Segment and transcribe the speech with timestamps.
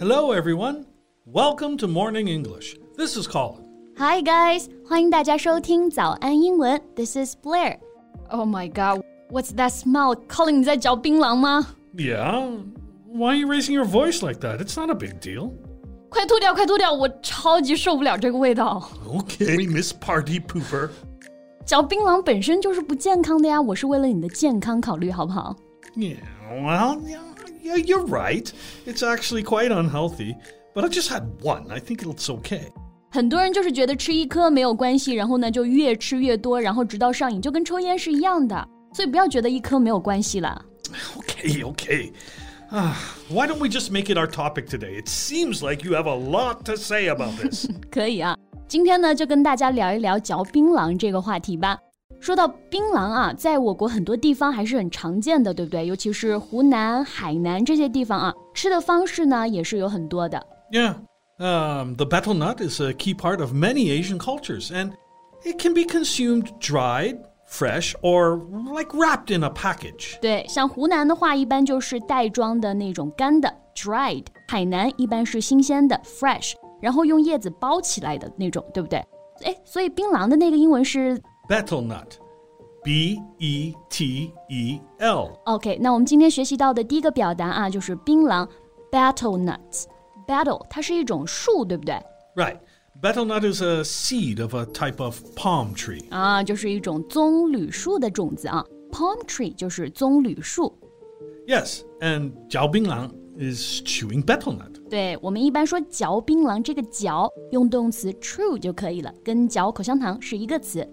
[0.00, 0.86] Hello, everyone.
[1.24, 2.76] Welcome to Morning English.
[2.96, 3.62] This is Colin.
[3.96, 6.82] Hi guys，欢迎大家收听早安英文。
[6.96, 7.78] This is Blair.
[8.30, 10.16] Oh my god, what's that smell?
[10.28, 11.68] Colin，你在嚼槟榔吗？
[11.96, 12.64] Yeah?
[13.12, 14.58] Why are you raising your voice like that?
[14.58, 15.52] It's not a big deal.
[16.08, 16.92] 快吐掉，快吐掉！
[16.92, 18.90] 我超级受不了这个味道。
[19.06, 20.90] Okay, Miss Party Pooper.
[21.64, 25.54] 嚼槟榔本身就是不健康的呀，我是为了你的健康考虑，好不好？
[25.95, 26.17] Yeah,
[26.49, 27.19] well, yeah,
[27.61, 28.49] yeah, you're right.
[28.85, 30.35] It's actually quite unhealthy,
[30.73, 31.69] but I just had one.
[31.69, 32.71] I think it's okay.
[33.11, 38.67] 很多人就是觉得吃一颗没有关系，然后呢就越吃越多，然后直到上瘾，就跟抽烟是一样的。
[38.93, 40.65] 所以不要觉得一颗没有关系了。
[41.17, 42.11] Okay, okay.
[42.71, 42.95] Ah,
[43.29, 44.97] why don't we just make it our topic today?
[44.97, 47.67] It seems like you have a lot to say about this.
[47.91, 48.37] 可以啊，
[48.69, 51.77] 今天呢就跟大家聊一聊嚼槟榔这个话题吧。
[52.25, 55.85] 说到槟榔啊，在我国很多地方还是很常见的，对不对？
[55.87, 60.45] 尤其是湖南、海南这些地方啊，吃的方式呢也是有很多的。
[60.71, 60.95] Yeah.
[61.39, 64.91] Um, the betel nut is a key part of many Asian cultures, and
[65.43, 68.37] it can be consumed dried, fresh, or
[68.71, 70.19] like wrapped in a package.
[70.21, 79.03] 对，像湖南的话，一般就是袋装的那种干的 （dried）；海南一般是新鲜的 （fresh），然后用叶子包起来的那种，对不对？
[79.43, 82.18] 哎，所以槟榔的那个英文是 Betelnut。
[82.84, 85.40] B nut, B E T E L.
[88.92, 89.84] betel nuts。
[90.26, 91.94] Betel 它是一种树，对不对
[92.36, 92.58] ？Right.
[93.02, 96.08] Betel nut is a seed of a type of palm tree.
[96.10, 98.64] 啊，就是一种棕榈树的种子啊。
[98.92, 100.72] Palm tree 就是棕榈树。
[101.46, 104.72] Yes, and 嚼槟榔 is chewing betel nut.
[104.88, 110.88] 对，我们一般说嚼槟榔这个嚼，用动词 true 就可以了，跟嚼口香糖是一个词。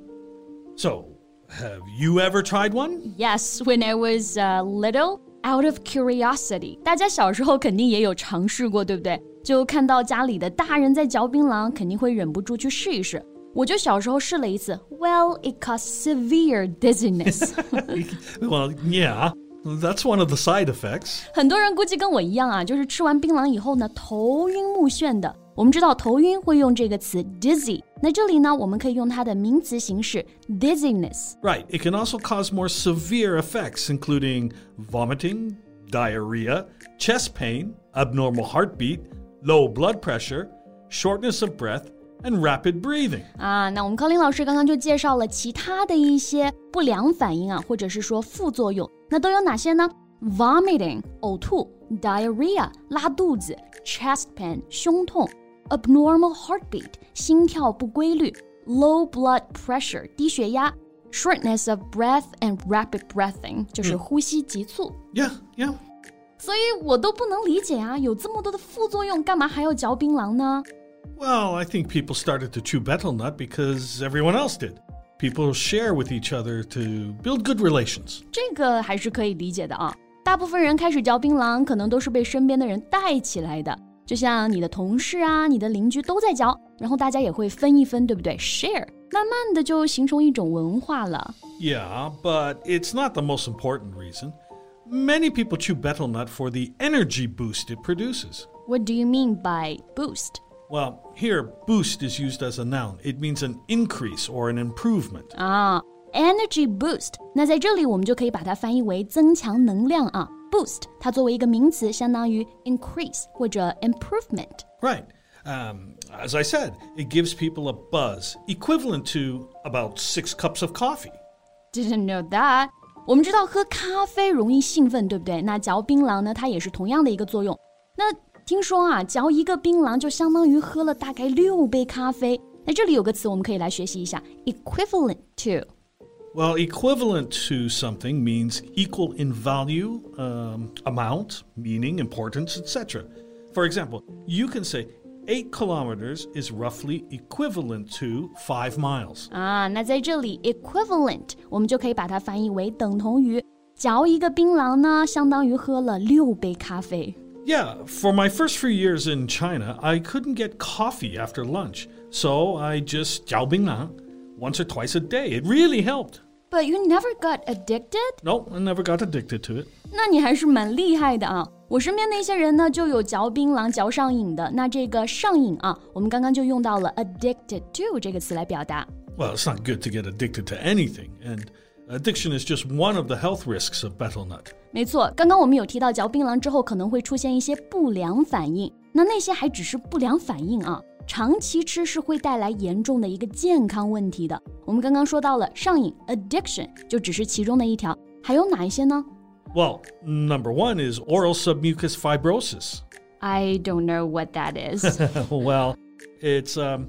[0.76, 1.06] So,
[1.48, 3.14] have you ever tried one?
[3.16, 9.20] Yes, when I was uh, little, out of curiosity，大家小时候肯定也有尝试过，对不对？
[9.44, 13.24] 就看到家里的大人在嚼槟榔，肯定会忍不住去试一试。
[13.54, 17.54] 我就小时候试了一次，Well, it caused severe dizziness 。
[18.40, 19.32] well, yeah.
[19.64, 21.22] That's one of the side effects.
[21.34, 25.34] 很多人估计跟我一样啊，就是吃完槟榔以后呢，头晕目眩的。
[25.54, 31.32] 我们知道头晕会用这个词 dizzy，那这里呢，我们可以用它的名词形式 dizziness。
[31.42, 31.64] Right.
[31.68, 34.52] It can also cause more severe effects, including
[34.90, 35.56] vomiting,
[35.90, 36.66] diarrhea,
[36.98, 39.00] chest pain, abnormal heartbeat,
[39.42, 40.48] low blood pressure,
[40.88, 41.86] shortness of breath,
[42.22, 43.22] and rapid breathing.
[43.36, 49.88] 啊，那我们康林老师刚刚就介绍了其他的一些不良反应啊，或者是说副作用， 那都有哪些呢？
[50.22, 51.70] Vomiting 呕吐，
[52.00, 55.28] diarrhea 拉肚子，chest pain 胸痛，
[55.68, 58.34] abnormal heartbeat 心跳不规律，
[58.66, 60.74] low blood pressure 低血压，
[61.12, 64.92] shortness of breath and rapid breathing 就是呼吸急促。
[65.14, 65.74] Yeah, yeah.
[66.38, 70.62] 所以我都不能理解啊，有这么多的副作用，干嘛还要嚼槟榔呢？
[71.16, 74.74] Well, I think people started to chew betel nut because everyone else did.
[75.22, 76.80] People share with each other to
[77.22, 78.20] build good relations.
[78.30, 79.94] 这个还是可以理解的啊。
[80.24, 83.76] 大部分人开始嚼槟榔，可能都是被身边的人带起来的。
[84.06, 88.36] 就像你的同事啊、你的邻居都在嚼，然后大家也会分一分，对不对？
[88.36, 91.34] Share，慢慢的就形成一种文化了。
[91.60, 94.32] Yeah, but it's not the most important reason.
[94.90, 98.46] Many people chew betel nut for the energy boost it produces.
[98.66, 100.40] What do you mean by boost？
[100.72, 102.98] Well, here, boost is used as a noun.
[103.02, 105.34] It means an increase or an improvement.
[105.36, 105.82] 啊，
[106.12, 107.14] energy boost。
[107.34, 110.28] 那在这里我们就可以把它翻译为增强能量啊。
[110.50, 114.60] Boost 它作为一个名词，相当于 increase 或者 improvement。
[114.80, 115.04] Right.
[115.44, 120.72] Um, as I said, it gives people a buzz equivalent to about six cups of
[120.72, 121.12] coffee.
[121.72, 122.68] Didn't know that。
[123.06, 125.40] 我们知道喝咖啡容易兴奋，对不对？
[125.40, 127.58] 那嚼槟榔呢，它也是同样的一个作用。
[127.96, 128.12] 那
[128.52, 132.40] 听说啊，嚼一个槟榔就相当于喝了大概六杯咖啡。
[132.64, 135.66] 那这里有个词我们可以来学习一下，equivalent to。
[136.34, 143.04] Well, equivalent to something means equal in value, um, amount, meaning, importance, etc.
[143.54, 144.86] For example, you can say
[145.26, 149.28] eight kilometers is roughly equivalent to five miles.
[149.30, 153.42] 啊，那在这里 equivalent 我们就可以把它翻译为等同于。
[153.74, 157.14] 嚼一个槟榔呢，相当于喝了六杯咖啡。
[157.44, 162.56] Yeah, for my first few years in China, I couldn't get coffee after lunch, so
[162.56, 163.88] I just 嚼槟榔
[164.38, 165.40] once or twice a day.
[165.40, 166.20] It really helped.
[166.50, 168.22] But you never got addicted？
[168.22, 169.66] No, I never got addicted to it.
[169.92, 171.46] 那你还是蛮厉害的啊！
[171.68, 174.50] 我身边的一些人呢，就有嚼槟榔嚼上瘾的。
[174.54, 178.86] 那这个上瘾啊，我们刚刚就用到了 addicted to 这个词来表达。
[179.18, 181.42] Well, it's not good to get addicted to anything, and
[181.92, 184.46] Addiction is just one of the health risks of betel nut.
[184.72, 194.38] 没错，刚刚我们有提到嚼槟榔之后可能会出现一些不良反应，那那些还只是不良反应啊，长期吃是会带来严重的一个健康问题的。
[194.66, 199.02] 我们刚刚说到了上瘾 （addiction） 就只是其中的一条，还有哪一些呢
[199.54, 202.80] Well, number one is oral submucous fibrosis.
[203.20, 204.84] ？I don't know what that is.
[205.30, 205.74] well,
[206.20, 206.88] it's um,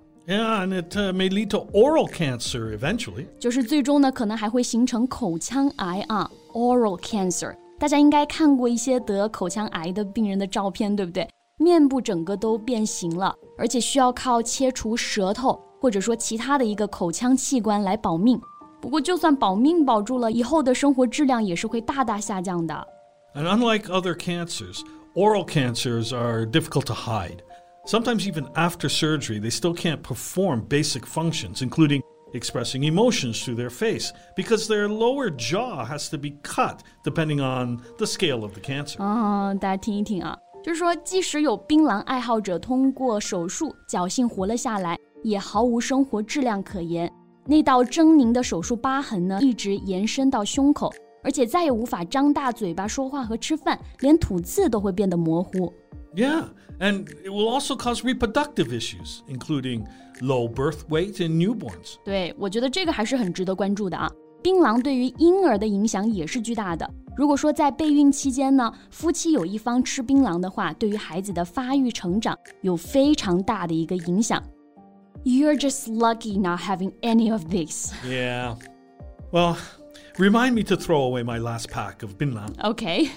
[0.26, 3.26] Yeah, and it uh, may lead to oral cancer eventually.
[3.38, 7.54] 就是最终呢，可能还会形成口腔癌啊，oral cancer。
[7.78, 11.28] 大家应该看过一些得口腔癌的病人的照片，对不对？
[11.58, 18.40] 面部整个都变形了，而且需要靠切除舌头或者说其他的一个口腔器官来保命。
[18.80, 22.86] 不过，就算保命保住了，以后的生活质量也是会大大下降的。
[23.34, 24.80] And unlike other cancers,
[25.14, 27.38] oral cancers are difficult to hide.
[27.86, 32.02] Sometimes, even after surgery, they still can't perform basic functions, including
[32.34, 37.78] expressing emotions through their face, because their lower jaw has to be cut depending on
[37.96, 39.00] the scale of the cancer.
[39.00, 47.10] 啊，大家听一听啊，就是说，即使有槟榔爱好者通过手术侥幸活了下来，也毫无生活质量可言。
[47.46, 55.72] 那道狰狞的手术疤痕呢，一直延伸到胸口，而且再也无法张大嘴巴说话和吃饭，连吐字都会变得模糊。
[56.14, 56.48] Yeah,
[56.78, 59.86] and it will also cause reproductive issues, including
[60.20, 61.96] low birth weight in newborns.
[62.04, 64.10] 对我觉得这个还是很值得关注的啊。
[64.42, 66.88] 槟榔对于婴儿的影响也是巨大的。
[67.16, 74.42] 如果说在备孕期间呢，夫妻有一方吃槟榔的话，对于孩子的发育成长有非常大的一个影响。
[75.24, 77.90] You're just lucky not having any of these.
[78.06, 78.56] Yeah.
[79.32, 79.56] Well,
[80.16, 82.48] remind me to throw away my last pack of binlan.
[82.62, 83.08] OK，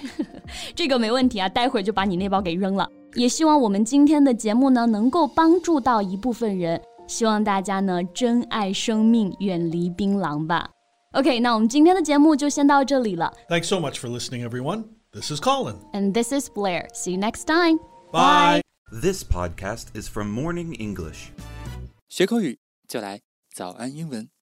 [0.75, 2.87] 这个没问题啊，待会儿就把你那包给扔了。
[3.15, 6.81] 也希望我们今天的节目呢，能够帮助到一部分人。
[7.07, 10.69] 希望大家呢，珍爱生命，远离槟榔吧。
[11.13, 13.33] OK，那我们今天的节目就先到这里了。
[13.49, 14.83] Thanks so much for listening, everyone.
[15.11, 15.77] This is Colin.
[15.93, 16.87] And this is Blair.
[16.93, 17.79] See you next time.
[18.11, 18.61] Bye.
[18.91, 21.29] This podcast is from Morning English.
[22.07, 23.21] 学口语就来
[23.51, 24.32] 早安英文。